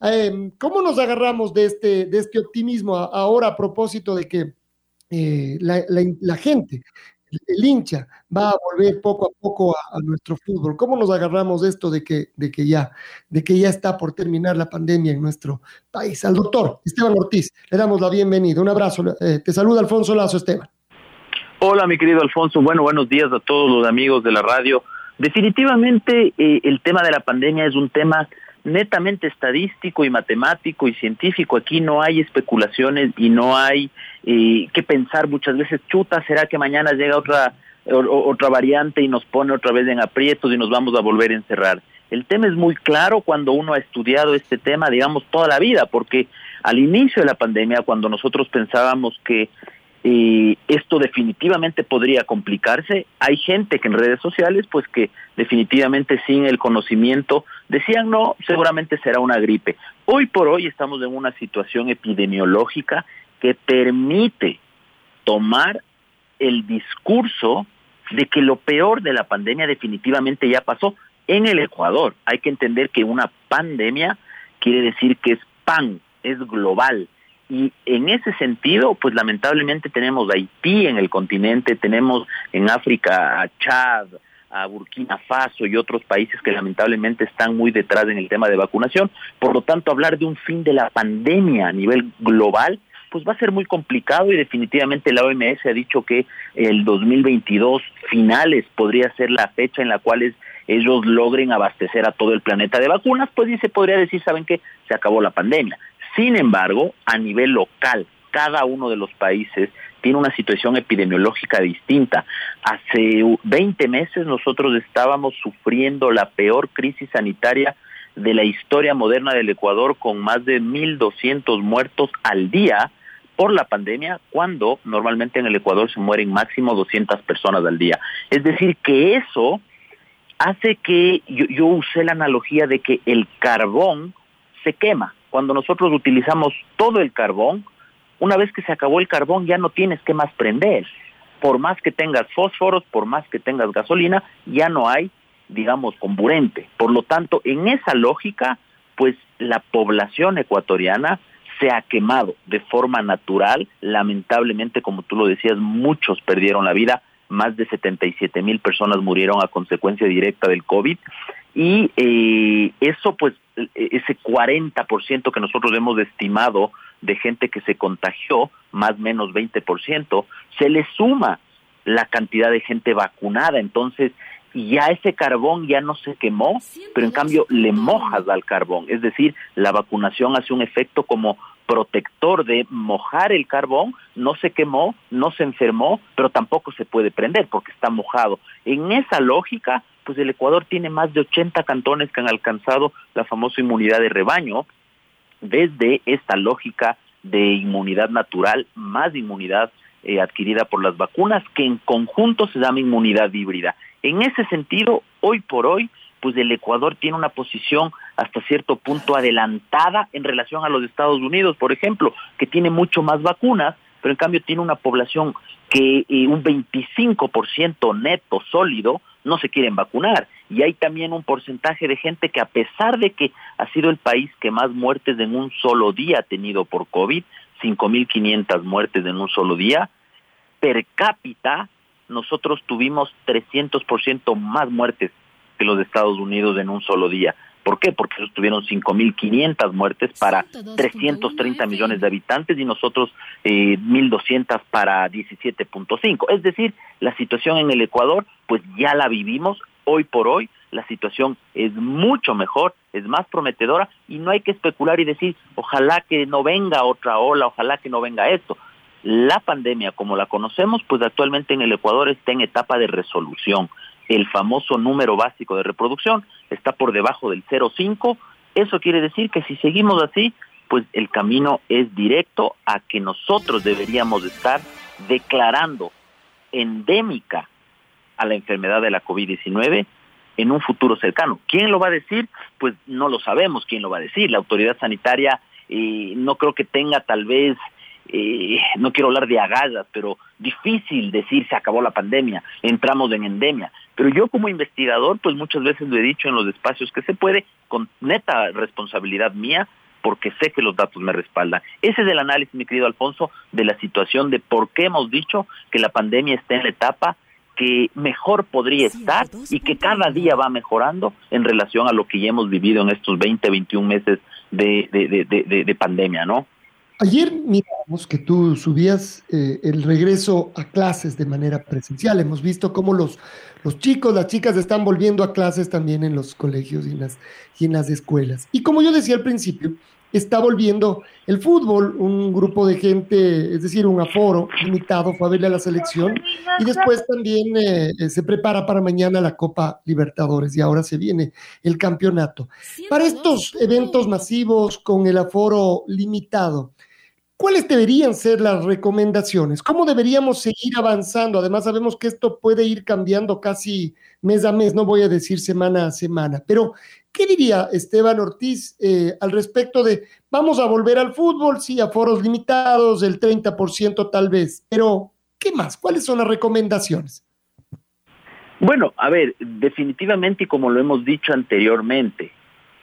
[0.00, 4.54] Em, ¿Cómo nos agarramos de este, de este optimismo ahora a propósito de que
[5.10, 6.82] eh, la, gente,
[7.46, 10.76] el hincha, va a volver poco a poco a, nuestro fútbol?
[10.76, 12.90] ¿Cómo nos agarramos de esto de que, de, que ya,
[13.28, 16.24] de que ya está por terminar la pandemia en nuestro país?
[16.24, 18.62] Al doctor Esteban Ortiz, le damos la bienvenida.
[18.62, 19.04] Un abrazo.
[19.20, 20.68] Eh, te saluda Alfonso Lazo, Esteban.
[21.58, 22.62] Hola, mi querido Alfonso.
[22.62, 24.82] Bueno, buenos días a todos los amigos de la radio.
[25.18, 28.26] Definitivamente eh, el tema de la pandemia es un tema
[28.64, 31.56] netamente estadístico y matemático y científico.
[31.56, 33.90] Aquí no hay especulaciones y no hay
[34.24, 37.54] eh, que pensar muchas veces, chuta, ¿será que mañana llega otra,
[37.86, 41.36] otra variante y nos pone otra vez en aprietos y nos vamos a volver a
[41.36, 41.82] encerrar?
[42.10, 45.86] El tema es muy claro cuando uno ha estudiado este tema, digamos, toda la vida,
[45.86, 46.26] porque
[46.62, 49.48] al inicio de la pandemia, cuando nosotros pensábamos que
[50.02, 53.06] y esto definitivamente podría complicarse.
[53.18, 58.98] Hay gente que en redes sociales, pues que definitivamente sin el conocimiento decían no, seguramente
[58.98, 59.76] será una gripe.
[60.06, 63.04] Hoy por hoy estamos en una situación epidemiológica
[63.40, 64.58] que permite
[65.24, 65.82] tomar
[66.38, 67.66] el discurso
[68.10, 70.94] de que lo peor de la pandemia definitivamente ya pasó
[71.26, 72.14] en el Ecuador.
[72.24, 74.16] Hay que entender que una pandemia
[74.60, 77.08] quiere decir que es pan, es global
[77.50, 83.48] y en ese sentido, pues lamentablemente tenemos Haití en el continente, tenemos en África a
[83.58, 84.06] Chad,
[84.50, 88.56] a Burkina Faso y otros países que lamentablemente están muy detrás en el tema de
[88.56, 89.10] vacunación.
[89.40, 92.78] Por lo tanto, hablar de un fin de la pandemia a nivel global,
[93.10, 97.82] pues va a ser muy complicado y definitivamente la OMS ha dicho que el 2022
[98.08, 100.34] finales podría ser la fecha en la cual
[100.68, 104.44] ellos logren abastecer a todo el planeta de vacunas, pues sí se podría decir, ¿saben
[104.44, 104.60] qué?
[104.86, 105.76] Se acabó la pandemia.
[106.16, 112.24] Sin embargo, a nivel local, cada uno de los países tiene una situación epidemiológica distinta.
[112.62, 117.76] Hace 20 meses nosotros estábamos sufriendo la peor crisis sanitaria
[118.16, 122.90] de la historia moderna del Ecuador con más de 1.200 muertos al día
[123.36, 127.98] por la pandemia, cuando normalmente en el Ecuador se mueren máximo 200 personas al día.
[128.28, 129.60] Es decir, que eso
[130.38, 134.12] hace que yo, yo usé la analogía de que el carbón
[134.62, 137.64] se quema cuando nosotros utilizamos todo el carbón,
[138.18, 140.86] una vez que se acabó el carbón ya no tienes que más prender.
[141.40, 145.10] Por más que tengas fósforos, por más que tengas gasolina, ya no hay,
[145.48, 146.68] digamos, comburente.
[146.76, 148.58] Por lo tanto, en esa lógica,
[148.96, 151.18] pues la población ecuatoriana
[151.58, 153.68] se ha quemado de forma natural.
[153.80, 159.42] Lamentablemente, como tú lo decías, muchos perdieron la vida, más de 77 mil personas murieron
[159.42, 160.98] a consecuencia directa del COVID
[161.54, 167.76] y eh, eso pues e, ese 40% que nosotros hemos estimado de gente que se
[167.76, 170.24] contagió, más o menos 20%,
[170.58, 171.40] se le suma
[171.84, 174.12] la cantidad de gente vacunada, entonces
[174.52, 176.60] ya ese carbón ya no se quemó,
[176.94, 181.38] pero en cambio le mojas al carbón, es decir, la vacunación hace un efecto como
[181.66, 187.12] protector de mojar el carbón, no se quemó, no se enfermó, pero tampoco se puede
[187.12, 188.40] prender porque está mojado.
[188.64, 193.24] En esa lógica, pues el Ecuador tiene más de 80 cantones que han alcanzado la
[193.24, 194.66] famosa inmunidad de rebaño
[195.40, 199.72] desde esta lógica de inmunidad natural más inmunidad
[200.02, 203.76] eh, adquirida por las vacunas que en conjunto se llama inmunidad híbrida.
[204.02, 209.16] En ese sentido, hoy por hoy, pues el Ecuador tiene una posición hasta cierto punto
[209.16, 214.12] adelantada en relación a los Estados Unidos, por ejemplo, que tiene mucho más vacunas, pero
[214.12, 215.34] en cambio tiene una población
[215.68, 220.28] que eh, un 25% neto sólido no se quieren vacunar.
[220.48, 223.96] Y hay también un porcentaje de gente que a pesar de que ha sido el
[223.96, 227.24] país que más muertes en un solo día ha tenido por COVID,
[227.62, 229.90] 5.500 muertes en un solo día,
[230.60, 231.68] per cápita
[232.08, 235.12] nosotros tuvimos 300% más muertes
[235.58, 237.34] que los Estados Unidos en un solo día.
[237.70, 237.92] ¿Por qué?
[237.92, 240.44] Porque ellos tuvieron 5.500 muertes para
[240.76, 243.14] 330 millones de habitantes y nosotros
[243.44, 246.26] eh, 1.200 para 17.5.
[246.30, 250.50] Es decir, la situación en el Ecuador, pues ya la vivimos hoy por hoy.
[250.72, 255.36] La situación es mucho mejor, es más prometedora y no hay que especular y decir,
[255.54, 258.58] ojalá que no venga otra ola, ojalá que no venga esto.
[259.04, 263.70] La pandemia, como la conocemos, pues actualmente en el Ecuador está en etapa de resolución
[264.10, 268.18] el famoso número básico de reproducción está por debajo del 0,5.
[268.54, 270.34] Eso quiere decir que si seguimos así,
[270.68, 274.60] pues el camino es directo a que nosotros deberíamos estar
[275.08, 275.92] declarando
[276.52, 277.48] endémica
[278.16, 279.86] a la enfermedad de la COVID-19
[280.36, 281.40] en un futuro cercano.
[281.46, 282.28] ¿Quién lo va a decir?
[282.58, 284.30] Pues no lo sabemos quién lo va a decir.
[284.30, 287.56] La autoridad sanitaria eh, no creo que tenga tal vez
[288.12, 293.24] eh, no quiero hablar de agallas, pero difícil decir se acabó la pandemia, entramos en
[293.24, 293.70] endemia.
[293.94, 297.14] Pero yo como investigador, pues muchas veces lo he dicho en los espacios que se
[297.14, 299.68] puede, con neta responsabilidad mía,
[300.02, 301.62] porque sé que los datos me respaldan.
[301.82, 305.46] Ese es el análisis, mi querido Alfonso, de la situación de por qué hemos dicho
[305.70, 307.16] que la pandemia está en la etapa
[307.56, 312.18] que mejor podría estar y que cada día va mejorando en relación a lo que
[312.18, 314.18] ya hemos vivido en estos 20, 21 meses
[314.50, 316.46] de, de, de pandemia, ¿no?
[317.02, 322.20] Ayer miramos que tú subías eh, el regreso a clases de manera presencial.
[322.20, 323.18] Hemos visto cómo los,
[323.64, 327.16] los chicos, las chicas están volviendo a clases también en los colegios y en, las,
[327.58, 328.48] y en las escuelas.
[328.52, 329.76] Y como yo decía al principio,
[330.12, 335.30] está volviendo el fútbol, un grupo de gente, es decir, un aforo limitado fue a
[335.30, 336.14] verle a la selección
[336.58, 341.32] y después también eh, se prepara para mañana la Copa Libertadores y ahora se viene
[341.62, 342.50] el campeonato.
[342.90, 346.72] Para estos eventos masivos con el aforo limitado,
[347.40, 349.62] ¿Cuáles deberían ser las recomendaciones?
[349.62, 351.38] ¿Cómo deberíamos seguir avanzando?
[351.38, 355.40] Además, sabemos que esto puede ir cambiando casi mes a mes, no voy a decir
[355.40, 356.74] semana a semana, pero
[357.10, 361.62] ¿qué diría Esteban Ortiz eh, al respecto de vamos a volver al fútbol?
[361.62, 365.78] Sí, a foros limitados, el 30% tal vez, pero ¿qué más?
[365.78, 367.24] ¿Cuáles son las recomendaciones?
[368.58, 372.32] Bueno, a ver, definitivamente y como lo hemos dicho anteriormente,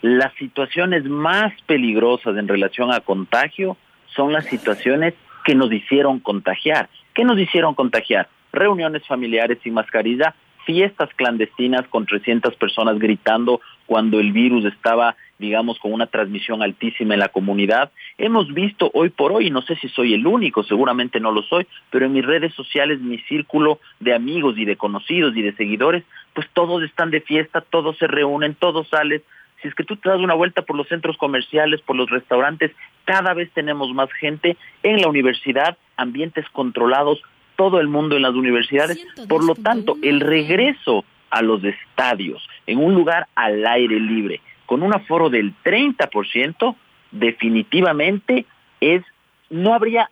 [0.01, 3.77] las situaciones más peligrosas en relación a contagio
[4.17, 5.13] son las situaciones
[5.45, 6.89] que nos hicieron contagiar.
[7.13, 8.27] ¿Qué nos hicieron contagiar?
[8.51, 10.35] Reuniones familiares sin mascarilla,
[10.65, 17.13] fiestas clandestinas con 300 personas gritando cuando el virus estaba, digamos, con una transmisión altísima
[17.13, 17.91] en la comunidad.
[18.17, 21.65] Hemos visto hoy por hoy, no sé si soy el único, seguramente no lo soy,
[21.89, 26.03] pero en mis redes sociales, mi círculo de amigos y de conocidos y de seguidores,
[26.33, 29.21] pues todos están de fiesta, todos se reúnen, todos salen,
[29.61, 32.71] si es que tú te das una vuelta por los centros comerciales, por los restaurantes,
[33.05, 37.21] cada vez tenemos más gente en la universidad, ambientes controlados,
[37.55, 39.03] todo el mundo en las universidades.
[39.27, 44.83] Por lo tanto, el regreso a los estadios en un lugar al aire libre con
[44.83, 46.75] un aforo del 30%,
[47.11, 48.45] definitivamente
[48.81, 49.01] es
[49.49, 50.11] no habría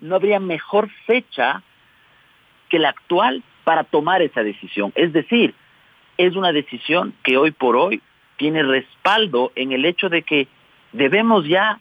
[0.00, 1.62] no habría mejor fecha
[2.68, 4.92] que la actual para tomar esa decisión.
[4.96, 5.54] Es decir,
[6.16, 8.02] es una decisión que hoy por hoy
[8.42, 10.48] tiene respaldo en el hecho de que
[10.90, 11.78] debemos ya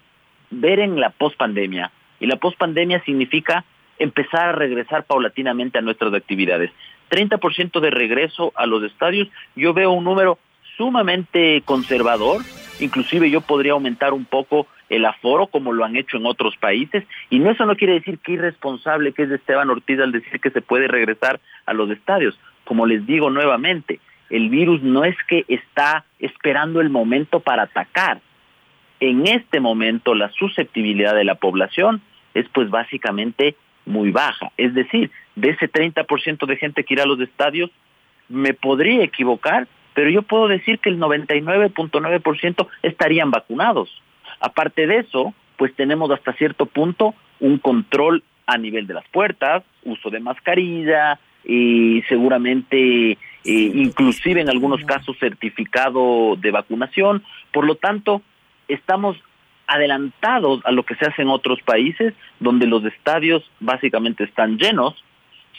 [0.52, 1.90] ver en la pospandemia.
[2.20, 3.66] Y la pospandemia significa
[3.98, 6.70] empezar a regresar paulatinamente a nuestras actividades.
[7.10, 10.38] 30% de regreso a los estadios, yo veo un número
[10.78, 12.44] sumamente conservador,
[12.80, 17.06] inclusive yo podría aumentar un poco el aforo como lo han hecho en otros países
[17.32, 20.52] y no eso no quiere decir que irresponsable que es Esteban Ortiz al decir que
[20.52, 22.40] se puede regresar a los estadios.
[22.66, 24.00] Como les digo nuevamente,
[24.32, 28.22] el virus no es que está esperando el momento para atacar.
[29.02, 32.02] En este momento la susceptibilidad de la población
[32.34, 34.52] es pues básicamente muy baja.
[34.58, 37.70] Es decir, de ese 30% de gente que irá a los estadios,
[38.30, 44.02] me podría equivocar, pero yo puedo decir que el 99.9% estarían vacunados.
[44.40, 49.64] Aparte de eso, pues tenemos hasta cierto punto un control a nivel de las puertas,
[49.84, 57.24] uso de mascarilla, y seguramente eh, inclusive en algunos casos certificado de vacunación.
[57.52, 58.22] Por lo tanto,
[58.68, 59.18] estamos
[59.68, 65.04] adelantados a lo que se hace en otros países, donde los estadios básicamente están llenos,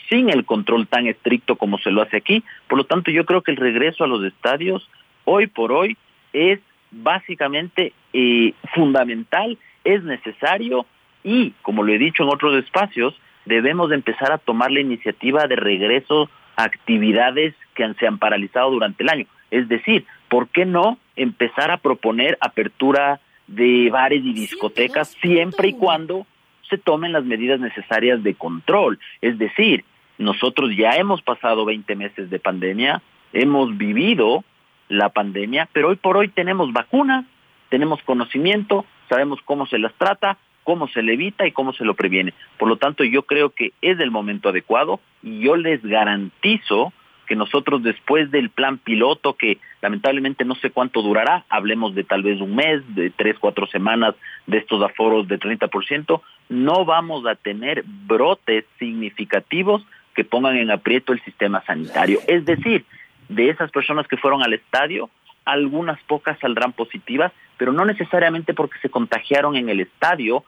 [0.09, 2.43] sin el control tan estricto como se lo hace aquí.
[2.67, 4.87] Por lo tanto, yo creo que el regreso a los estadios,
[5.25, 5.97] hoy por hoy,
[6.31, 6.59] es
[6.91, 10.85] básicamente eh, fundamental, es necesario
[11.23, 15.47] y, como lo he dicho en otros espacios, debemos de empezar a tomar la iniciativa
[15.47, 19.25] de regreso a actividades que se han paralizado durante el año.
[19.51, 25.73] Es decir, ¿por qué no empezar a proponer apertura de bares y discotecas siempre y
[25.73, 26.25] cuando
[26.69, 28.99] se tomen las medidas necesarias de control?
[29.21, 29.85] Es decir,
[30.17, 33.01] nosotros ya hemos pasado 20 meses de pandemia,
[33.33, 34.43] hemos vivido
[34.89, 37.25] la pandemia, pero hoy por hoy tenemos vacunas,
[37.69, 41.93] tenemos conocimiento, sabemos cómo se las trata, cómo se le evita y cómo se lo
[41.93, 42.33] previene.
[42.57, 46.93] Por lo tanto, yo creo que es el momento adecuado y yo les garantizo
[47.25, 52.21] que nosotros después del plan piloto, que lamentablemente no sé cuánto durará, hablemos de tal
[52.21, 54.15] vez un mes, de tres, cuatro semanas
[54.45, 61.13] de estos aforos de 30%, no vamos a tener brotes significativos que pongan en aprieto
[61.13, 62.19] el sistema sanitario.
[62.27, 62.85] Es decir,
[63.29, 65.09] de esas personas que fueron al estadio,
[65.45, 70.43] algunas pocas saldrán positivas, pero no necesariamente porque se contagiaron en el estadio,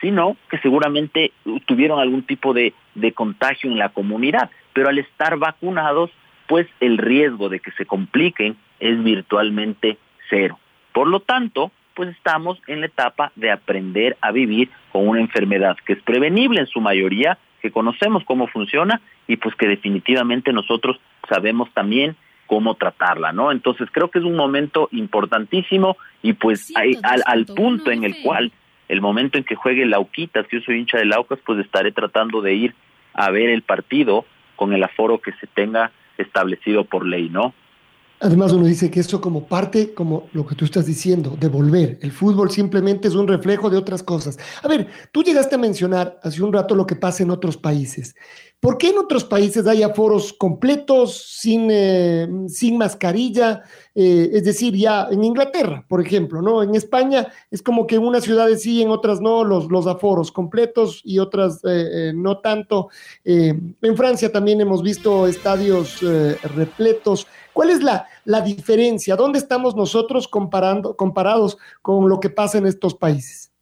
[0.00, 1.32] sino que seguramente
[1.66, 4.50] tuvieron algún tipo de, de contagio en la comunidad.
[4.72, 6.10] Pero al estar vacunados,
[6.46, 9.98] pues el riesgo de que se compliquen es virtualmente
[10.30, 10.58] cero.
[10.92, 15.76] Por lo tanto, pues estamos en la etapa de aprender a vivir con una enfermedad
[15.84, 21.00] que es prevenible en su mayoría, que conocemos cómo funciona y pues que definitivamente nosotros
[21.28, 23.52] sabemos también cómo tratarla, ¿no?
[23.52, 28.52] Entonces creo que es un momento importantísimo y pues al, al, punto en el cual
[28.88, 32.40] el momento en que juegue Lauquitas, que yo soy hincha de Laucas, pues estaré tratando
[32.40, 32.74] de ir
[33.12, 34.24] a ver el partido
[34.56, 37.54] con el aforo que se tenga establecido por ley, ¿no?
[38.20, 42.00] Además, uno dice que eso como parte, como lo que tú estás diciendo, de volver.
[42.02, 44.38] El fútbol simplemente es un reflejo de otras cosas.
[44.60, 48.16] A ver, tú llegaste a mencionar hace un rato lo que pasa en otros países.
[48.60, 53.62] ¿Por qué en otros países hay aforos completos, sin, eh, sin mascarilla?
[53.94, 56.64] Eh, es decir, ya en Inglaterra, por ejemplo, ¿no?
[56.64, 60.32] En España es como que en unas ciudades sí, en otras no, los, los aforos
[60.32, 62.88] completos y otras eh, no tanto.
[63.24, 66.00] en Francia también hemos visto estadios
[66.56, 67.28] repletos.
[67.52, 69.14] ¿Cuál es la, la diferencia?
[69.14, 73.52] ¿Dónde estamos nosotros comparando, comparados con lo que pasa en estos países?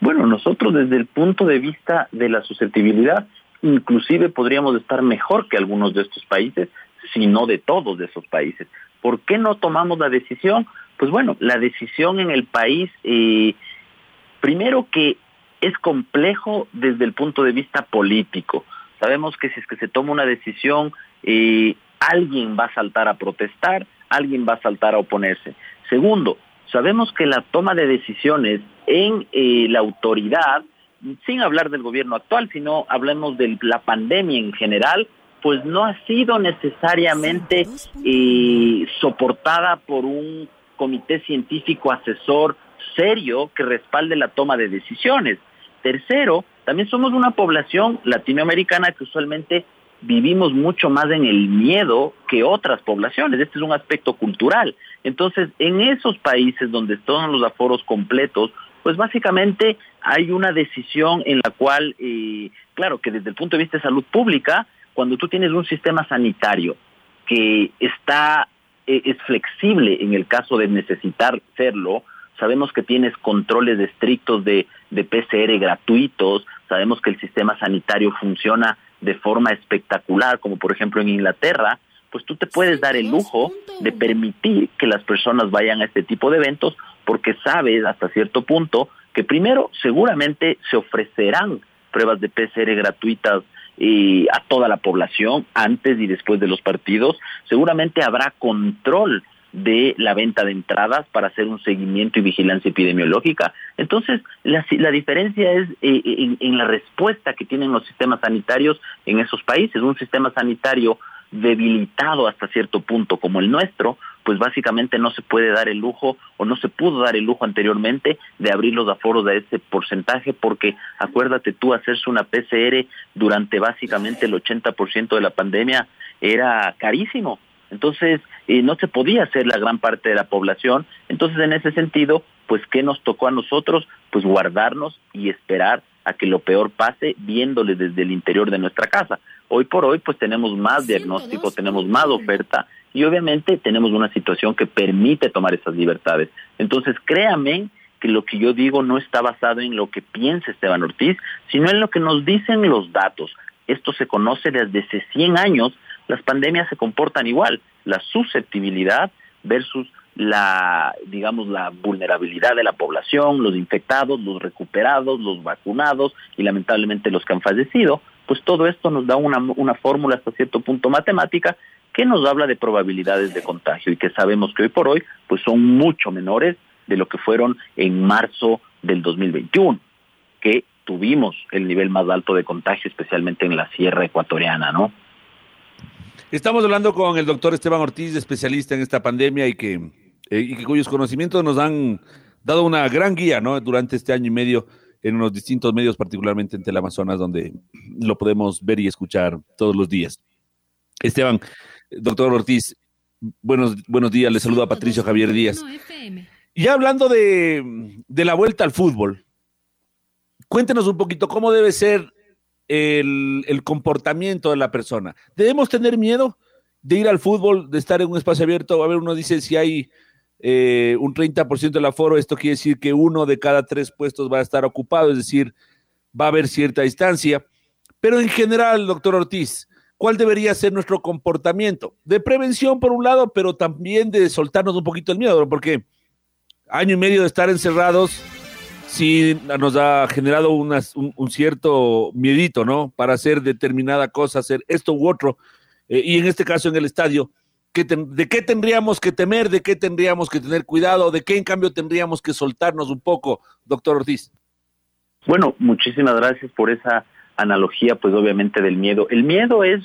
[0.00, 3.26] Bueno, nosotros desde el punto de vista de la susceptibilidad,
[3.62, 6.68] inclusive podríamos estar mejor que algunos de estos países,
[7.12, 8.68] si no de todos esos países.
[9.00, 10.66] ¿Por qué no tomamos la decisión?
[10.96, 13.54] Pues bueno, la decisión en el país, eh,
[14.40, 15.16] primero que
[15.60, 18.64] es complejo desde el punto de vista político.
[18.98, 23.14] Sabemos que si es que se toma una decisión, eh, alguien va a saltar a
[23.14, 25.54] protestar, alguien va a saltar a oponerse.
[25.88, 26.38] Segundo,
[26.70, 30.64] sabemos que la toma de decisiones en eh, la autoridad
[31.26, 35.08] sin hablar del gobierno actual, sino hablemos de la pandemia en general,
[35.42, 37.66] pues no ha sido necesariamente
[38.04, 42.56] eh, soportada por un comité científico asesor
[42.96, 45.38] serio que respalde la toma de decisiones.
[45.82, 49.64] Tercero, también somos una población latinoamericana que usualmente
[50.02, 53.40] vivimos mucho más en el miedo que otras poblaciones.
[53.40, 54.74] Este es un aspecto cultural.
[55.04, 58.50] Entonces, en esos países donde están los aforos completos,
[58.82, 63.62] pues básicamente hay una decisión en la cual, eh, claro, que desde el punto de
[63.62, 66.76] vista de salud pública, cuando tú tienes un sistema sanitario
[67.26, 68.48] que está
[68.86, 72.02] eh, es flexible en el caso de necesitar serlo,
[72.38, 78.78] sabemos que tienes controles estrictos de, de PCR gratuitos, sabemos que el sistema sanitario funciona
[79.00, 81.78] de forma espectacular, como por ejemplo en Inglaterra,
[82.10, 86.02] pues tú te puedes dar el lujo de permitir que las personas vayan a este
[86.02, 86.76] tipo de eventos
[87.10, 91.58] porque sabes hasta cierto punto que primero seguramente se ofrecerán
[91.90, 93.42] pruebas de PCR gratuitas
[93.78, 97.18] eh, a toda la población antes y después de los partidos.
[97.48, 103.54] Seguramente habrá control de la venta de entradas para hacer un seguimiento y vigilancia epidemiológica.
[103.76, 109.42] Entonces, la, diferencia es eh, en, la respuesta que tienen los sistemas sanitarios en esos
[109.42, 109.82] países.
[109.82, 110.96] Un sistema sanitario
[111.30, 116.16] debilitado hasta cierto punto como el nuestro, pues básicamente no se puede dar el lujo
[116.36, 120.32] o no se pudo dar el lujo anteriormente de abrir los aforos de ese porcentaje
[120.32, 125.88] porque acuérdate tú hacerse una PCR durante básicamente el 80% de la pandemia
[126.20, 127.38] era carísimo.
[127.70, 130.86] Entonces, eh, no se podía hacer la gran parte de la población.
[131.08, 133.86] Entonces, en ese sentido, pues, ¿qué nos tocó a nosotros?
[134.10, 138.88] Pues guardarnos y esperar a que lo peor pase viéndole desde el interior de nuestra
[138.88, 139.20] casa.
[139.52, 144.54] Hoy por hoy, pues tenemos más diagnóstico, tenemos más oferta y obviamente tenemos una situación
[144.54, 146.28] que permite tomar esas libertades.
[146.56, 150.84] Entonces, créame que lo que yo digo no está basado en lo que piensa Esteban
[150.84, 151.16] Ortiz,
[151.50, 153.34] sino en lo que nos dicen los datos.
[153.66, 155.76] Esto se conoce desde hace 100 años,
[156.06, 159.10] las pandemias se comportan igual, la susceptibilidad
[159.42, 166.44] versus la, digamos, la vulnerabilidad de la población, los infectados, los recuperados, los vacunados y
[166.44, 170.60] lamentablemente los que han fallecido, pues todo esto nos da una, una fórmula hasta cierto
[170.60, 171.56] punto matemática
[171.92, 175.42] que nos habla de probabilidades de contagio y que sabemos que hoy por hoy pues
[175.42, 176.56] son mucho menores
[176.86, 179.80] de lo que fueron en marzo del 2021,
[180.40, 184.92] que tuvimos el nivel más alto de contagio, especialmente en la sierra ecuatoriana, ¿no?
[186.30, 189.90] Estamos hablando con el doctor Esteban Ortiz, especialista en esta pandemia y que,
[190.30, 192.00] eh, y cuyos conocimientos nos han
[192.44, 193.60] dado una gran guía ¿no?
[193.60, 194.68] durante este año y medio
[195.02, 197.54] en los distintos medios, particularmente en Teleamazonas, donde
[197.98, 200.20] lo podemos ver y escuchar todos los días.
[201.02, 201.40] Esteban,
[201.90, 202.76] doctor Ortiz,
[203.40, 205.62] buenos, buenos días, le saludo a Patricio Javier Díaz.
[206.54, 209.24] Ya hablando de, de la vuelta al fútbol,
[210.48, 212.12] cuéntenos un poquito cómo debe ser
[212.68, 215.16] el, el, comportamiento de la persona.
[215.34, 216.38] ¿Debemos tener miedo
[216.82, 218.82] de ir al fútbol, de estar en un espacio abierto?
[218.82, 219.90] A ver, uno dice si hay
[220.42, 224.38] eh, un 30% del aforo, esto quiere decir que uno de cada tres puestos va
[224.38, 225.54] a estar ocupado, es decir,
[226.18, 227.44] va a haber cierta distancia.
[228.00, 229.68] Pero en general, doctor Ortiz,
[229.98, 231.94] ¿cuál debería ser nuestro comportamiento?
[232.04, 235.84] De prevención por un lado, pero también de soltarnos un poquito el miedo, porque
[236.68, 238.22] año y medio de estar encerrados
[238.90, 242.92] sí nos ha generado un, cierto miedito, ¿no?
[242.96, 245.38] Para hacer determinada cosa, hacer esto u otro.
[245.88, 247.30] Eh, y en este caso en el estadio,
[247.72, 249.48] ¿de qué tendríamos que temer?
[249.48, 251.10] ¿De qué tendríamos que tener cuidado?
[251.10, 254.32] ¿De qué en cambio tendríamos que soltarnos un poco, doctor Ortiz?
[255.26, 257.04] Bueno, muchísimas gracias por esa
[257.36, 259.06] analogía, pues obviamente del miedo.
[259.10, 259.80] El miedo es,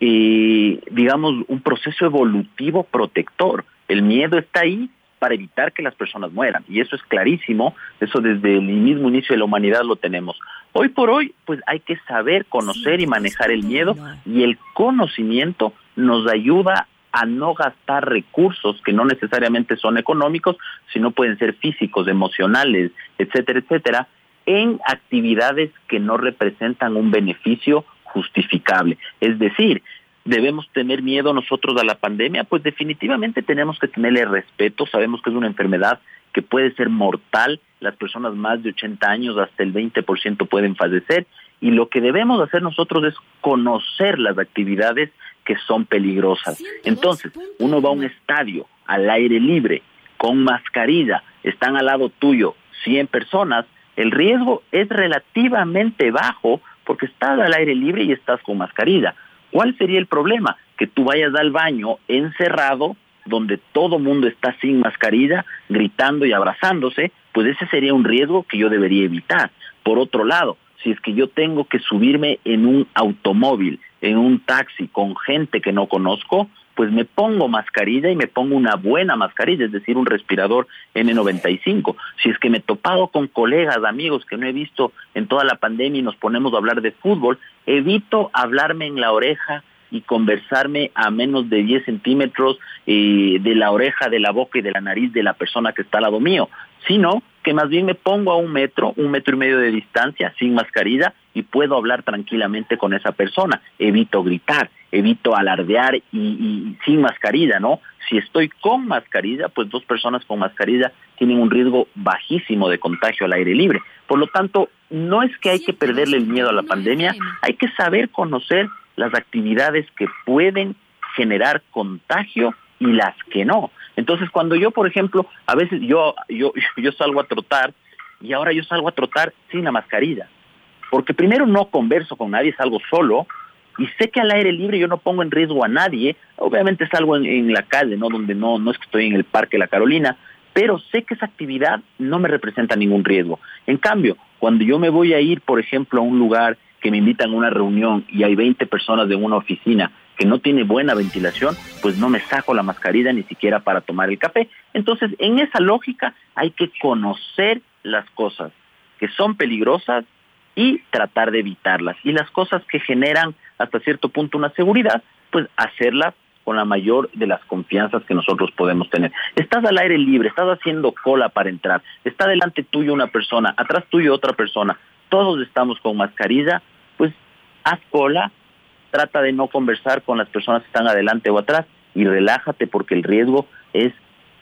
[0.00, 3.64] eh, digamos, un proceso evolutivo protector.
[3.88, 6.64] El miedo está ahí para evitar que las personas mueran.
[6.68, 10.38] Y eso es clarísimo, eso desde el mismo inicio de la humanidad lo tenemos.
[10.72, 15.72] Hoy por hoy, pues hay que saber, conocer y manejar el miedo y el conocimiento
[15.96, 20.56] nos ayuda a no gastar recursos que no necesariamente son económicos,
[20.92, 24.08] sino pueden ser físicos, emocionales, etcétera, etcétera,
[24.46, 28.98] en actividades que no representan un beneficio justificable.
[29.20, 29.82] Es decir,
[30.26, 32.44] ¿Debemos tener miedo nosotros a la pandemia?
[32.44, 34.86] Pues definitivamente tenemos que tenerle respeto.
[34.86, 36.00] Sabemos que es una enfermedad
[36.32, 37.60] que puede ser mortal.
[37.80, 41.26] Las personas más de 80 años, hasta el 20% pueden fallecer.
[41.60, 45.10] Y lo que debemos hacer nosotros es conocer las actividades
[45.44, 46.62] que son peligrosas.
[46.84, 49.82] Entonces, uno va a un estadio al aire libre,
[50.16, 57.38] con mascarilla, están al lado tuyo 100 personas, el riesgo es relativamente bajo porque estás
[57.40, 59.14] al aire libre y estás con mascarilla.
[59.50, 60.56] ¿Cuál sería el problema?
[60.76, 67.12] Que tú vayas al baño encerrado, donde todo mundo está sin mascarilla, gritando y abrazándose,
[67.32, 69.50] pues ese sería un riesgo que yo debería evitar.
[69.82, 74.38] Por otro lado, si es que yo tengo que subirme en un automóvil, en un
[74.40, 79.16] taxi con gente que no conozco, pues me pongo mascarilla y me pongo una buena
[79.16, 81.96] mascarilla, es decir, un respirador N95.
[82.22, 85.44] Si es que me he topado con colegas, amigos que no he visto en toda
[85.44, 90.02] la pandemia y nos ponemos a hablar de fútbol, evito hablarme en la oreja y
[90.02, 94.72] conversarme a menos de 10 centímetros eh, de la oreja, de la boca y de
[94.72, 96.50] la nariz de la persona que está al lado mío,
[96.86, 100.34] sino que más bien me pongo a un metro, un metro y medio de distancia,
[100.38, 103.60] sin mascarilla, y puedo hablar tranquilamente con esa persona.
[103.78, 107.80] Evito gritar, evito alardear y, y, sin mascarilla, ¿no?
[108.08, 113.26] Si estoy con mascarilla, pues dos personas con mascarilla tienen un riesgo bajísimo de contagio
[113.26, 113.82] al aire libre.
[114.06, 117.54] Por lo tanto, no es que hay que perderle el miedo a la pandemia, hay
[117.54, 120.76] que saber conocer las actividades que pueden
[121.16, 123.70] generar contagio y las que no.
[123.96, 127.72] Entonces, cuando yo, por ejemplo, a veces yo, yo, yo salgo a trotar
[128.20, 130.28] y ahora yo salgo a trotar sin la mascarilla,
[130.90, 133.26] porque primero no converso con nadie, salgo solo
[133.78, 137.16] y sé que al aire libre yo no pongo en riesgo a nadie, obviamente salgo
[137.16, 139.66] en, en la calle, no donde no, no es que estoy en el Parque La
[139.66, 140.16] Carolina,
[140.52, 143.40] pero sé que esa actividad no me representa ningún riesgo.
[143.66, 146.98] En cambio, cuando yo me voy a ir, por ejemplo, a un lugar que me
[146.98, 150.94] invitan a una reunión y hay 20 personas de una oficina que no tiene buena
[150.94, 154.48] ventilación, pues no me saco la mascarilla ni siquiera para tomar el café.
[154.72, 158.52] Entonces, en esa lógica hay que conocer las cosas
[158.98, 160.04] que son peligrosas
[160.54, 161.96] y tratar de evitarlas.
[162.04, 167.10] Y las cosas que generan hasta cierto punto una seguridad, pues hacerlas con la mayor
[167.12, 169.10] de las confianzas que nosotros podemos tener.
[169.34, 173.84] Estás al aire libre, estás haciendo cola para entrar, está delante tuyo una persona, atrás
[173.88, 176.62] tuyo otra persona, todos estamos con mascarilla,
[176.98, 177.12] pues
[177.64, 178.30] haz cola,
[178.94, 182.94] trata de no conversar con las personas que están adelante o atrás y relájate porque
[182.94, 183.92] el riesgo es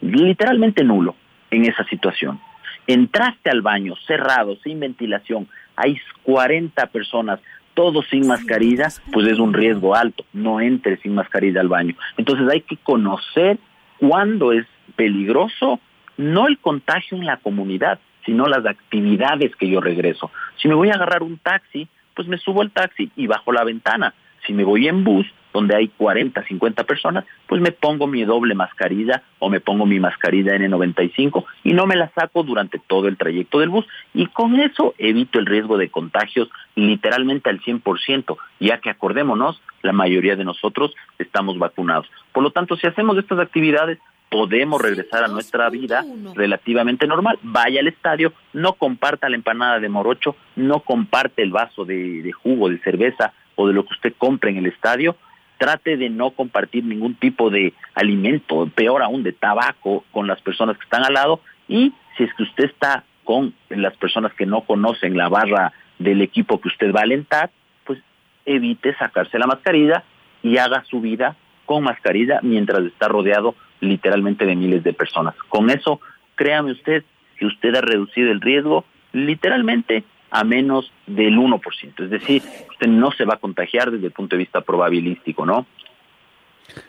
[0.03, 1.17] literalmente nulo
[1.51, 2.38] en esa situación.
[2.87, 7.41] Entraste al baño cerrado, sin ventilación, hay 40 personas,
[7.73, 10.27] todos sin mascarilla, pues es un riesgo alto.
[10.35, 11.95] No entres sin mascarilla al baño.
[12.19, 13.59] Entonces hay que conocer
[13.99, 15.81] cuándo es peligroso,
[16.19, 20.31] no el contagio en la comunidad, sino las actividades que yo regreso.
[20.61, 23.65] Si me voy a agarrar un taxi, pues me subo al taxi y bajo la
[23.65, 24.12] ventana.
[24.47, 28.55] Si me voy en bus, donde hay 40, 50 personas, pues me pongo mi doble
[28.55, 33.17] mascarilla o me pongo mi mascarilla N95 y no me la saco durante todo el
[33.17, 33.87] trayecto del bus.
[34.15, 39.93] Y con eso evito el riesgo de contagios literalmente al 100%, ya que acordémonos, la
[39.93, 42.07] mayoría de nosotros estamos vacunados.
[42.33, 43.99] Por lo tanto, si hacemos estas actividades,
[44.31, 47.39] podemos regresar a nuestra vida relativamente normal.
[47.43, 52.33] Vaya al estadio, no comparta la empanada de morocho, no comparte el vaso de, de
[52.33, 55.17] jugo, de cerveza o de lo que usted compre en el estadio,
[55.59, 60.77] trate de no compartir ningún tipo de alimento, peor aún de tabaco con las personas
[60.77, 64.62] que están al lado y si es que usted está con las personas que no
[64.62, 67.51] conocen la barra del equipo que usted va a alentar,
[67.85, 68.01] pues
[68.45, 70.03] evite sacarse la mascarilla
[70.43, 75.35] y haga su vida con mascarilla mientras está rodeado literalmente de miles de personas.
[75.49, 76.01] Con eso,
[76.35, 77.05] créame usted
[77.37, 82.05] que usted ha reducido el riesgo literalmente a menos del 1%.
[82.05, 85.66] Es decir, usted no se va a contagiar desde el punto de vista probabilístico, ¿no?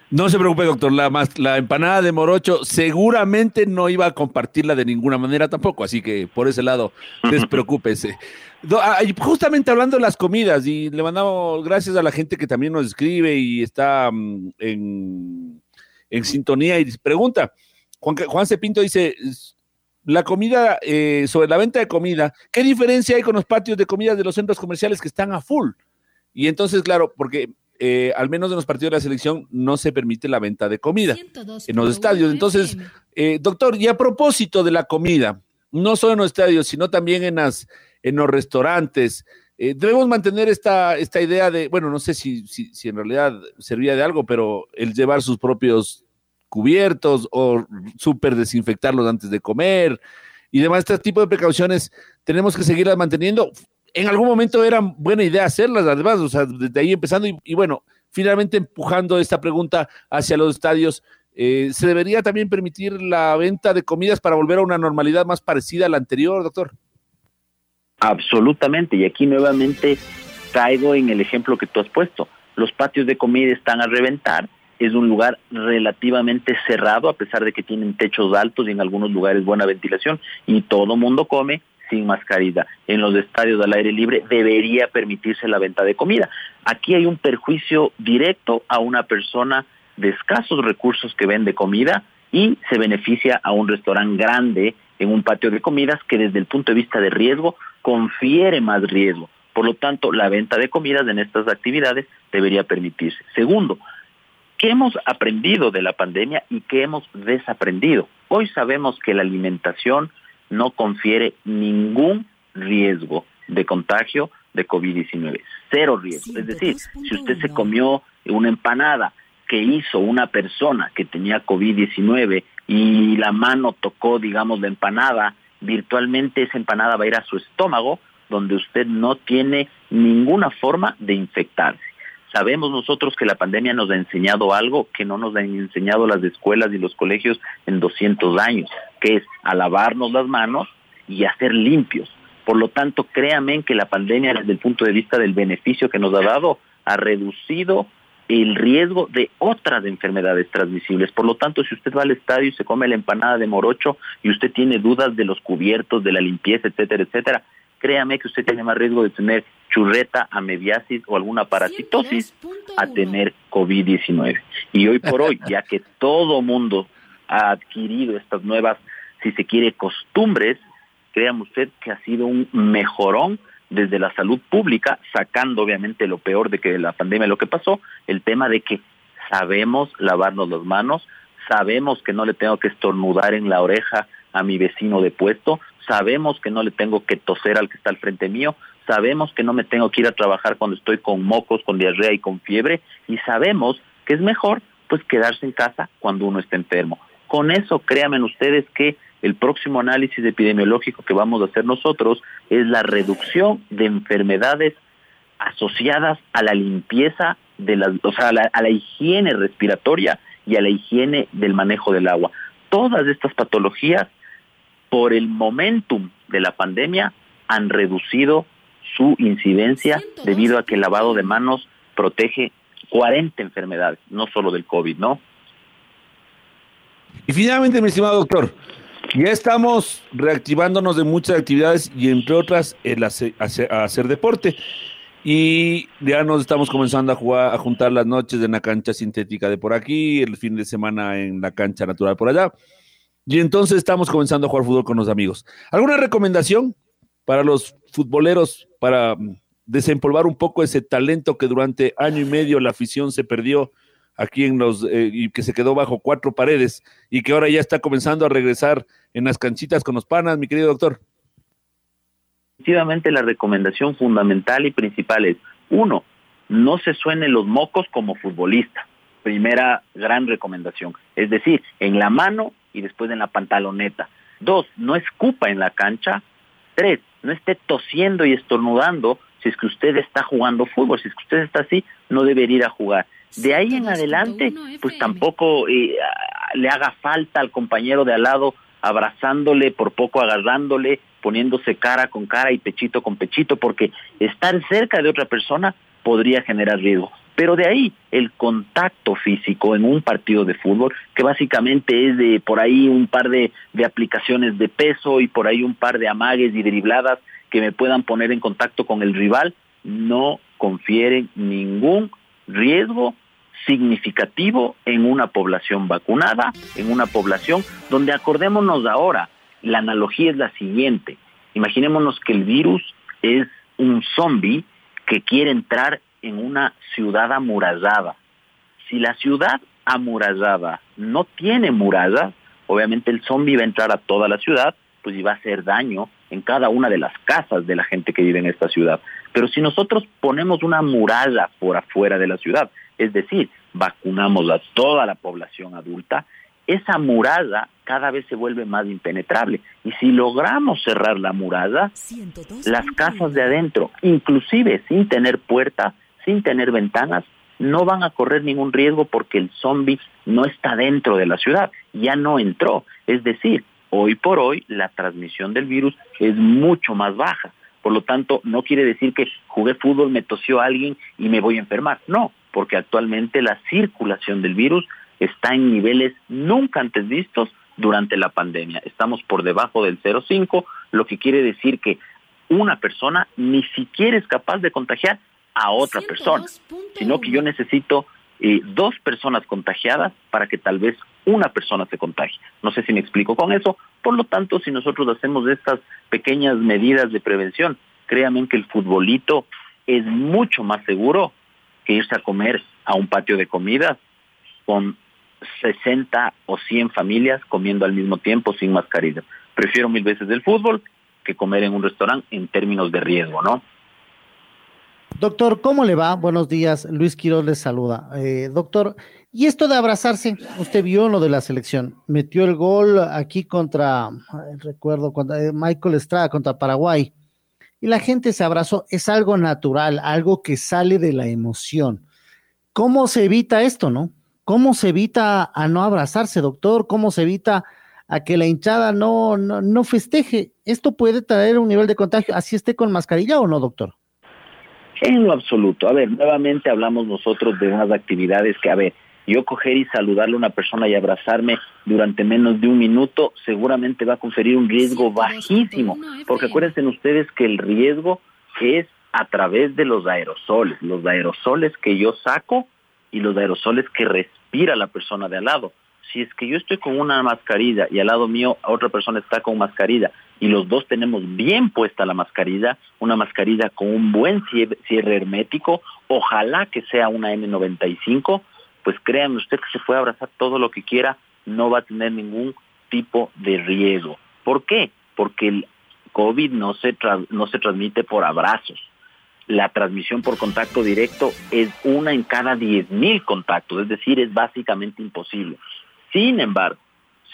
[0.10, 0.94] No se preocupe, doctor.
[0.94, 6.02] La, la empanada de morocho seguramente no iba a compartirla de ninguna manera tampoco, así
[6.02, 6.94] que por ese lado,
[7.30, 8.18] despreocúpese.
[9.20, 12.86] Justamente hablando de las comidas, y le mandamos gracias a la gente que también nos
[12.86, 15.62] escribe y está mm, en,
[16.10, 17.52] en, sintonía y pregunta.
[18.00, 19.16] Juan, Juan Cepinto dice,
[20.06, 23.86] la comida, eh, sobre la venta de comida, ¿qué diferencia hay con los patios de
[23.86, 25.72] comida de los centros comerciales que están a full?
[26.34, 29.92] Y entonces, claro, porque eh, al menos en los partidos de la selección no se
[29.92, 32.32] permite la venta de comida en los estadios.
[32.32, 32.78] Entonces,
[33.16, 37.24] eh, doctor, y a propósito de la comida, no solo en los estadios, sino también
[37.24, 37.68] en, las,
[38.02, 39.26] en los restaurantes,
[39.58, 43.96] debemos mantener esta, esta idea de, bueno, no sé si, si, si en realidad servía
[43.96, 46.04] de algo, pero el llevar sus propios
[46.54, 47.66] cubiertos o
[47.98, 50.00] súper desinfectarlos antes de comer
[50.52, 51.92] y demás, este tipo de precauciones
[52.24, 53.52] tenemos que seguirlas manteniendo.
[53.92, 57.84] En algún momento era buena idea hacerlas, además, o sea, desde ahí empezando y, bueno,
[58.12, 61.02] finalmente empujando esta pregunta hacia los estadios.
[61.34, 65.42] Eh, ¿Se debería también permitir la venta de comidas para volver a una normalidad más
[65.42, 66.74] parecida a la anterior, doctor?
[68.00, 69.98] Absolutamente, y aquí nuevamente
[70.52, 72.28] caigo en el ejemplo que tú has puesto.
[72.56, 74.48] Los patios de comida están a reventar
[74.86, 79.12] es un lugar relativamente cerrado, a pesar de que tienen techos altos y en algunos
[79.12, 82.66] lugares buena ventilación, y todo mundo come sin mascarilla.
[82.88, 86.30] En los estadios al aire libre debería permitirse la venta de comida.
[86.66, 89.66] Aquí hay un perjuicio directo a una persona
[89.98, 95.24] de escasos recursos que vende comida y se beneficia a un restaurante grande en un
[95.24, 99.30] patio de comidas que desde el punto de vista de riesgo confiere más riesgo.
[99.54, 103.20] Por lo tanto, la venta de comidas en estas actividades debería permitirse.
[103.36, 103.78] Segundo,
[104.64, 108.08] ¿Qué hemos aprendido de la pandemia y qué hemos desaprendido?
[108.30, 110.10] Hoy sabemos que la alimentación
[110.50, 116.40] no confiere ningún riesgo de contagio de COVID-19, cero riesgo.
[116.40, 119.12] Es decir, si usted se comió una empanada
[119.50, 126.44] que hizo una persona que tenía COVID-19 y la mano tocó, digamos, la empanada, virtualmente
[126.44, 128.00] esa empanada va a ir a su estómago,
[128.30, 131.93] donde usted no tiene ninguna forma de infectarse.
[132.34, 136.24] Sabemos nosotros que la pandemia nos ha enseñado algo que no nos han enseñado las
[136.24, 138.70] escuelas y los colegios en 200 años,
[139.00, 140.68] que es a lavarnos las manos
[141.08, 142.10] y a ser limpios.
[142.44, 146.00] Por lo tanto, créanme que la pandemia, desde el punto de vista del beneficio que
[146.00, 147.86] nos ha dado, ha reducido
[148.28, 151.12] el riesgo de otras enfermedades transmisibles.
[151.12, 153.98] Por lo tanto, si usted va al estadio y se come la empanada de morocho
[154.24, 157.44] y usted tiene dudas de los cubiertos, de la limpieza, etcétera, etcétera,
[157.84, 162.34] créame que usted tiene más riesgo de tener churreta, amebiasis o alguna parasitosis
[162.78, 164.40] a tener COVID-19.
[164.72, 166.88] Y hoy por hoy, ya que todo mundo
[167.28, 168.78] ha adquirido estas nuevas,
[169.22, 170.58] si se quiere, costumbres,
[171.12, 173.38] créame usted que ha sido un mejorón
[173.70, 177.82] desde la salud pública, sacando obviamente lo peor de que la pandemia lo que pasó,
[178.08, 178.80] el tema de que
[179.30, 181.06] sabemos lavarnos las manos,
[181.50, 185.60] sabemos que no le tengo que estornudar en la oreja a mi vecino de puesto,
[185.88, 188.56] sabemos que no le tengo que toser al que está al frente mío,
[188.88, 192.14] sabemos que no me tengo que ir a trabajar cuando estoy con mocos, con diarrea
[192.14, 196.56] y con fiebre, y sabemos que es mejor pues quedarse en casa cuando uno está
[196.56, 197.00] enfermo.
[197.28, 202.68] Con eso, créanme ustedes que el próximo análisis epidemiológico que vamos a hacer nosotros es
[202.68, 204.76] la reducción de enfermedades
[205.40, 210.62] asociadas a la limpieza de las, o sea, la, a la higiene respiratoria y a
[210.62, 212.32] la higiene del manejo del agua.
[212.70, 214.08] Todas estas patologías,
[214.94, 217.14] por el momentum de la pandemia,
[217.48, 218.46] han reducido
[218.96, 222.52] su incidencia debido a que el lavado de manos protege
[222.90, 225.20] 40 enfermedades, no solo del COVID, ¿no?
[227.26, 228.54] Y finalmente, mi estimado doctor,
[229.16, 234.56] ya estamos reactivándonos de muchas actividades y entre otras el hacer, hacer, deporte.
[235.24, 239.50] Y ya nos estamos comenzando a jugar, a juntar las noches en la cancha sintética
[239.50, 242.54] de por aquí, el fin de semana en la cancha natural por allá.
[243.26, 245.46] Y entonces estamos comenzando a jugar fútbol con los amigos.
[245.72, 246.76] ¿Alguna recomendación
[247.26, 249.16] para los futboleros para
[249.66, 253.72] desempolvar un poco ese talento que durante año y medio la afición se perdió
[254.16, 257.60] aquí en los eh, y que se quedó bajo cuatro paredes y que ahora ya
[257.60, 261.00] está comenzando a regresar en las canchitas con los panas, mi querido doctor?
[262.58, 265.38] Efectivamente, la recomendación fundamental y principal es,
[265.70, 266.04] uno,
[266.50, 268.88] no se suenen los mocos como futbolista.
[269.24, 270.94] Primera gran recomendación.
[271.16, 274.10] Es decir, en la mano y después en la pantaloneta.
[274.40, 276.22] Dos, no escupa en la cancha.
[276.76, 281.00] Tres, no esté tosiendo y estornudando si es que usted está jugando fútbol.
[281.00, 283.06] Si es que usted está así, no debería ir a jugar.
[283.38, 285.96] De ahí en adelante, pues tampoco eh,
[286.54, 292.26] le haga falta al compañero de al lado abrazándole, por poco agarrándole, poniéndose cara con
[292.26, 297.12] cara y pechito con pechito, porque estar cerca de otra persona podría generar riesgo.
[297.36, 302.40] Pero de ahí el contacto físico en un partido de fútbol, que básicamente es de
[302.40, 303.52] por ahí un par de,
[303.84, 307.20] aplicaciones de peso y por ahí un par de amagues y dribladas
[307.50, 312.12] que me puedan poner en contacto con el rival, no confieren ningún
[312.48, 313.16] riesgo
[313.66, 319.30] significativo en una población vacunada, en una población donde acordémonos ahora,
[319.62, 321.18] la analogía es la siguiente.
[321.54, 322.82] Imaginémonos que el virus
[323.22, 324.64] es un zombie
[325.06, 328.16] que quiere entrar en una ciudad amurallada.
[328.90, 332.34] Si la ciudad amurallada no tiene murallas,
[332.66, 335.64] obviamente el zombie va a entrar a toda la ciudad, pues y va a hacer
[335.64, 339.00] daño en cada una de las casas de la gente que vive en esta ciudad.
[339.34, 344.62] Pero si nosotros ponemos una muralla por afuera de la ciudad, es decir, vacunamos a
[344.74, 346.26] toda la población adulta,
[346.66, 349.60] esa muralla cada vez se vuelve más impenetrable.
[349.84, 351.92] Y si logramos cerrar la muralla,
[352.66, 355.94] las casas de adentro, inclusive sin tener puerta,
[356.26, 357.24] sin tener ventanas,
[357.60, 361.72] no van a correr ningún riesgo porque el zombie no está dentro de la ciudad,
[361.94, 362.86] ya no entró.
[363.08, 367.54] Es decir, hoy por hoy la transmisión del virus es mucho más baja.
[367.82, 371.58] Por lo tanto, no quiere decir que jugué fútbol, me tosió alguien y me voy
[371.58, 372.00] a enfermar.
[372.08, 374.86] No, porque actualmente la circulación del virus
[375.20, 378.82] está en niveles nunca antes vistos durante la pandemia.
[378.86, 381.98] Estamos por debajo del 0,5, lo que quiere decir que
[382.50, 385.20] una persona ni siquiera es capaz de contagiar
[385.54, 386.46] a otra persona,
[386.98, 388.06] sino que yo necesito
[388.40, 392.40] eh, dos personas contagiadas para que tal vez una persona se contagie.
[392.62, 393.78] No sé si me explico con eso.
[394.02, 399.46] Por lo tanto, si nosotros hacemos estas pequeñas medidas de prevención, créanme que el futbolito
[399.88, 401.32] es mucho más seguro
[401.86, 403.98] que irse a comer a un patio de comidas
[404.66, 404.98] con
[405.62, 409.24] 60 o 100 familias comiendo al mismo tiempo sin mascarilla.
[409.56, 410.82] Prefiero mil veces el fútbol
[411.24, 413.62] que comer en un restaurante en términos de riesgo, ¿no?
[415.20, 416.16] Doctor, ¿cómo le va?
[416.16, 416.86] Buenos días.
[416.90, 418.10] Luis Quiroz les saluda.
[418.16, 418.96] Eh, doctor,
[419.32, 424.10] y esto de abrazarse, usted vio lo de la selección, metió el gol aquí contra,
[424.58, 427.14] recuerdo, contra eh, Michael Estrada, contra Paraguay,
[427.80, 428.86] y la gente se abrazó.
[428.90, 432.06] Es algo natural, algo que sale de la emoción.
[432.74, 434.12] ¿Cómo se evita esto, no?
[434.44, 436.88] ¿Cómo se evita a no abrazarse, doctor?
[436.88, 437.64] ¿Cómo se evita
[438.08, 440.54] a que la hinchada no, no, no festeje?
[440.66, 443.96] ¿Esto puede traer un nivel de contagio, así esté con mascarilla o no, doctor?
[445.04, 445.88] En lo absoluto.
[445.88, 448.94] A ver, nuevamente hablamos nosotros de unas actividades que, a ver,
[449.28, 454.06] yo coger y saludarle a una persona y abrazarme durante menos de un minuto seguramente
[454.06, 458.22] va a conferir un riesgo bajísimo, porque acuérdense ustedes que el riesgo
[458.62, 462.68] es a través de los aerosoles, los aerosoles que yo saco
[463.12, 465.74] y los aerosoles que respira la persona de al lado.
[466.14, 469.42] Si es que yo estoy con una mascarilla y al lado mío otra persona está
[469.42, 474.44] con mascarilla y los dos tenemos bien puesta la mascarilla, una mascarilla con un buen
[474.88, 478.42] cierre hermético, ojalá que sea una N95,
[478.84, 482.12] pues créanme usted que se puede abrazar todo lo que quiera, no va a tener
[482.12, 482.54] ningún
[482.90, 484.20] tipo de riesgo.
[484.44, 484.92] ¿Por qué?
[485.16, 485.68] Porque el
[486.12, 486.96] COVID no se,
[487.30, 488.80] no se transmite por abrazos
[489.48, 495.02] la transmisión por contacto directo es una en cada 10.000 contactos, es decir, es básicamente
[495.02, 495.58] imposible.
[496.14, 496.80] Sin embargo,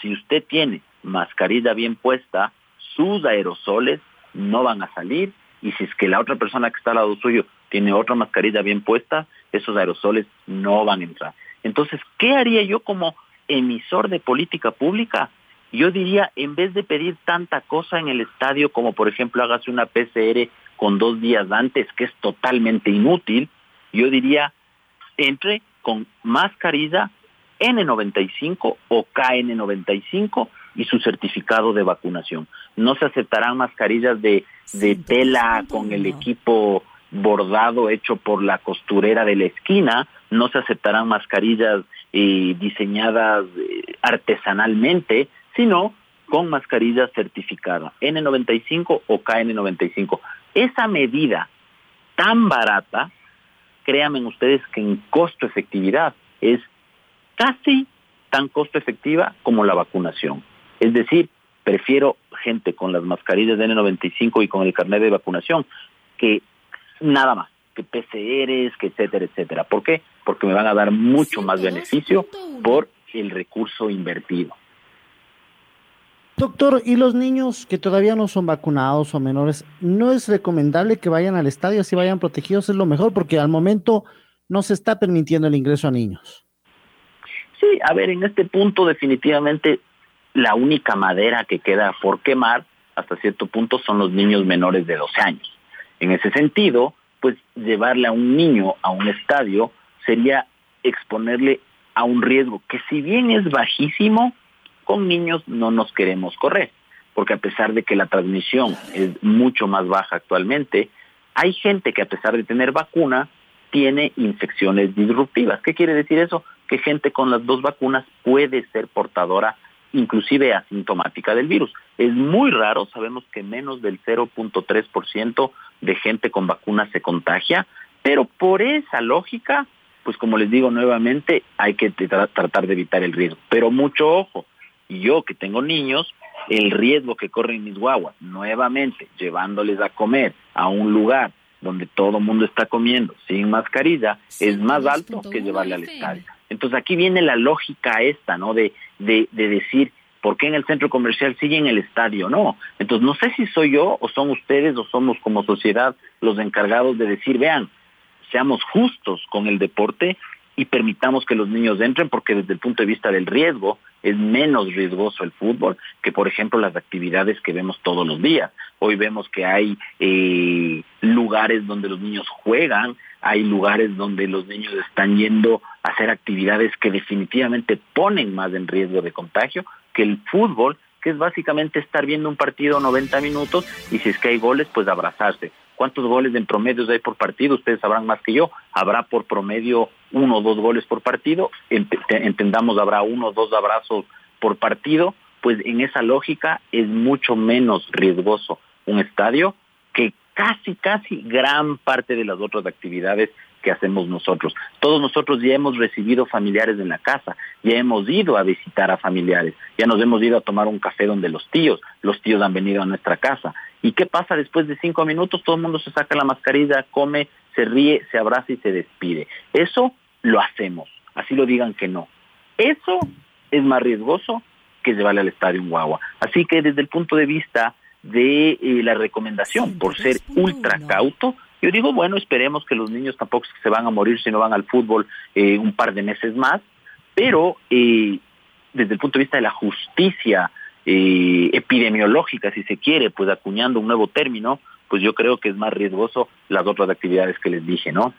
[0.00, 2.52] si usted tiene mascarilla bien puesta,
[2.96, 4.00] sus aerosoles
[4.34, 7.16] no van a salir y si es que la otra persona que está al lado
[7.16, 11.34] suyo tiene otra mascarilla bien puesta, esos aerosoles no van a entrar.
[11.62, 13.14] Entonces, ¿qué haría yo como
[13.46, 15.30] emisor de política pública?
[15.72, 19.70] Yo diría, en vez de pedir tanta cosa en el estadio como por ejemplo hágase
[19.70, 23.48] una PCR con dos días antes, que es totalmente inútil,
[23.92, 24.52] yo diría,
[25.16, 27.10] entre con mascarilla
[27.60, 32.48] N95 o KN95 y su certificado de vacunación.
[32.76, 39.24] No se aceptarán mascarillas de, de tela con el equipo bordado hecho por la costurera
[39.24, 45.94] de la esquina, no se aceptarán mascarillas eh, diseñadas eh, artesanalmente, sino
[46.26, 50.20] con mascarillas certificadas, N95 o KN95.
[50.54, 51.48] Esa medida
[52.14, 53.10] tan barata,
[53.84, 56.60] créanme ustedes que en costo efectividad es
[57.40, 57.86] casi
[58.28, 60.44] tan costo efectiva como la vacunación.
[60.78, 61.30] Es decir,
[61.64, 65.64] prefiero gente con las mascarillas de N95 y con el carnet de vacunación
[66.18, 66.42] que
[67.00, 69.64] nada más, que PCRs, que etcétera, etcétera.
[69.64, 70.02] ¿Por qué?
[70.26, 72.26] Porque me van a dar mucho más beneficio
[72.62, 74.54] por el recurso invertido.
[76.36, 81.08] Doctor, ¿y los niños que todavía no son vacunados o menores, no es recomendable que
[81.08, 82.68] vayan al estadio, si vayan protegidos?
[82.68, 84.04] Es lo mejor, porque al momento
[84.46, 86.49] no se está permitiendo el ingreso a niños.
[87.60, 89.80] Sí, a ver, en este punto definitivamente
[90.32, 94.96] la única madera que queda por quemar hasta cierto punto son los niños menores de
[94.96, 95.58] 12 años.
[96.00, 99.70] En ese sentido, pues llevarle a un niño a un estadio
[100.06, 100.46] sería
[100.82, 101.60] exponerle
[101.94, 104.34] a un riesgo que si bien es bajísimo,
[104.84, 106.70] con niños no nos queremos correr,
[107.14, 110.88] porque a pesar de que la transmisión es mucho más baja actualmente,
[111.34, 113.28] hay gente que a pesar de tener vacuna
[113.70, 115.60] tiene infecciones disruptivas.
[115.62, 116.44] ¿Qué quiere decir eso?
[116.70, 119.56] Que gente con las dos vacunas puede ser portadora
[119.92, 121.72] inclusive asintomática del virus.
[121.98, 127.66] Es muy raro, sabemos que menos del 0.3% de gente con vacunas se contagia,
[128.02, 129.66] pero por esa lógica,
[130.04, 133.38] pues como les digo nuevamente, hay que tratar de evitar el riesgo.
[133.48, 134.46] Pero mucho ojo,
[134.88, 136.14] yo que tengo niños,
[136.48, 142.18] el riesgo que corren mis guaguas, nuevamente llevándoles a comer a un lugar donde todo
[142.18, 146.24] el mundo está comiendo sin mascarilla, es más alto que llevarle al estadio.
[146.50, 148.52] Entonces aquí viene la lógica esta, ¿no?
[148.52, 152.28] De, de, de decir, ¿por qué en el centro comercial sigue en el estadio?
[152.28, 152.56] No.
[152.78, 156.98] Entonces no sé si soy yo o son ustedes o somos como sociedad los encargados
[156.98, 157.70] de decir, vean,
[158.30, 160.16] seamos justos con el deporte
[160.60, 164.14] y permitamos que los niños entren porque desde el punto de vista del riesgo es
[164.14, 168.50] menos riesgoso el fútbol que por ejemplo las actividades que vemos todos los días.
[168.78, 174.74] Hoy vemos que hay eh, lugares donde los niños juegan, hay lugares donde los niños
[174.86, 180.18] están yendo a hacer actividades que definitivamente ponen más en riesgo de contagio que el
[180.30, 184.38] fútbol, que es básicamente estar viendo un partido 90 minutos y si es que hay
[184.38, 185.52] goles, pues abrazarse.
[185.80, 187.54] ¿Cuántos goles en promedio hay por partido?
[187.54, 188.50] Ustedes sabrán más que yo.
[188.70, 191.50] Habrá por promedio uno o dos goles por partido.
[191.70, 194.04] Entendamos, habrá uno o dos abrazos
[194.40, 195.14] por partido.
[195.40, 199.54] Pues en esa lógica es mucho menos riesgoso un estadio
[199.94, 203.30] que casi, casi gran parte de las otras actividades
[203.62, 204.54] que hacemos nosotros.
[204.80, 208.96] Todos nosotros ya hemos recibido familiares en la casa, ya hemos ido a visitar a
[208.98, 212.52] familiares, ya nos hemos ido a tomar un café donde los tíos, los tíos han
[212.52, 213.54] venido a nuestra casa.
[213.82, 215.42] ¿Y qué pasa después de cinco minutos?
[215.44, 219.26] Todo el mundo se saca la mascarilla, come, se ríe, se abraza y se despide.
[219.52, 222.08] Eso lo hacemos, así lo digan que no.
[222.58, 223.00] Eso
[223.50, 224.42] es más riesgoso
[224.82, 226.00] que llevarle al estadio un guagua.
[226.20, 231.34] Así que desde el punto de vista de eh, la recomendación, por ser ultra cauto,
[231.62, 234.54] yo digo, bueno, esperemos que los niños tampoco se van a morir si no van
[234.54, 236.60] al fútbol eh, un par de meses más,
[237.14, 238.18] pero eh,
[238.72, 240.50] desde el punto de vista de la justicia
[240.86, 245.56] eh, epidemiológica, si se quiere, pues acuñando un nuevo término, pues yo creo que es
[245.56, 248.12] más riesgoso las otras actividades que les dije, ¿no?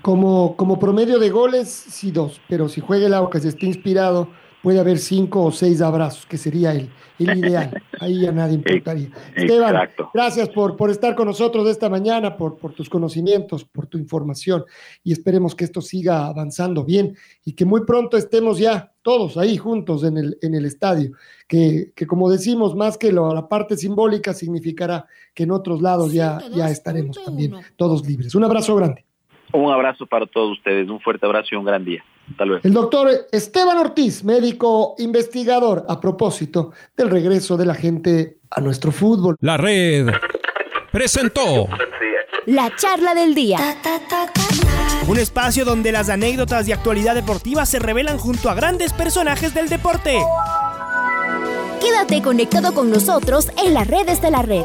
[0.00, 4.30] Como, como promedio de goles, sí dos, pero si juega el que se esté inspirado
[4.64, 7.82] puede haber cinco o seis abrazos, que sería el, el ideal.
[8.00, 9.10] Ahí ya nadie importaría.
[9.36, 13.98] Esteban, gracias por, por estar con nosotros esta mañana, por, por tus conocimientos, por tu
[13.98, 14.64] información
[15.02, 19.58] y esperemos que esto siga avanzando bien y que muy pronto estemos ya todos ahí
[19.58, 21.12] juntos en el, en el estadio,
[21.46, 26.10] que, que como decimos, más que lo, la parte simbólica significará que en otros lados
[26.14, 28.34] ya, ya estaremos también todos libres.
[28.34, 29.04] Un abrazo grande.
[29.54, 32.04] Un abrazo para todos ustedes, un fuerte abrazo y un gran día.
[32.30, 32.60] Hasta luego.
[32.64, 38.90] El doctor Esteban Ortiz, médico investigador, a propósito del regreso de la gente a nuestro
[38.90, 39.36] fútbol.
[39.40, 40.08] La red
[40.90, 41.68] presentó
[42.46, 43.58] la charla del día.
[45.06, 49.68] Un espacio donde las anécdotas de actualidad deportiva se revelan junto a grandes personajes del
[49.68, 50.18] deporte.
[51.80, 54.64] Quédate conectado con nosotros en las redes de la red.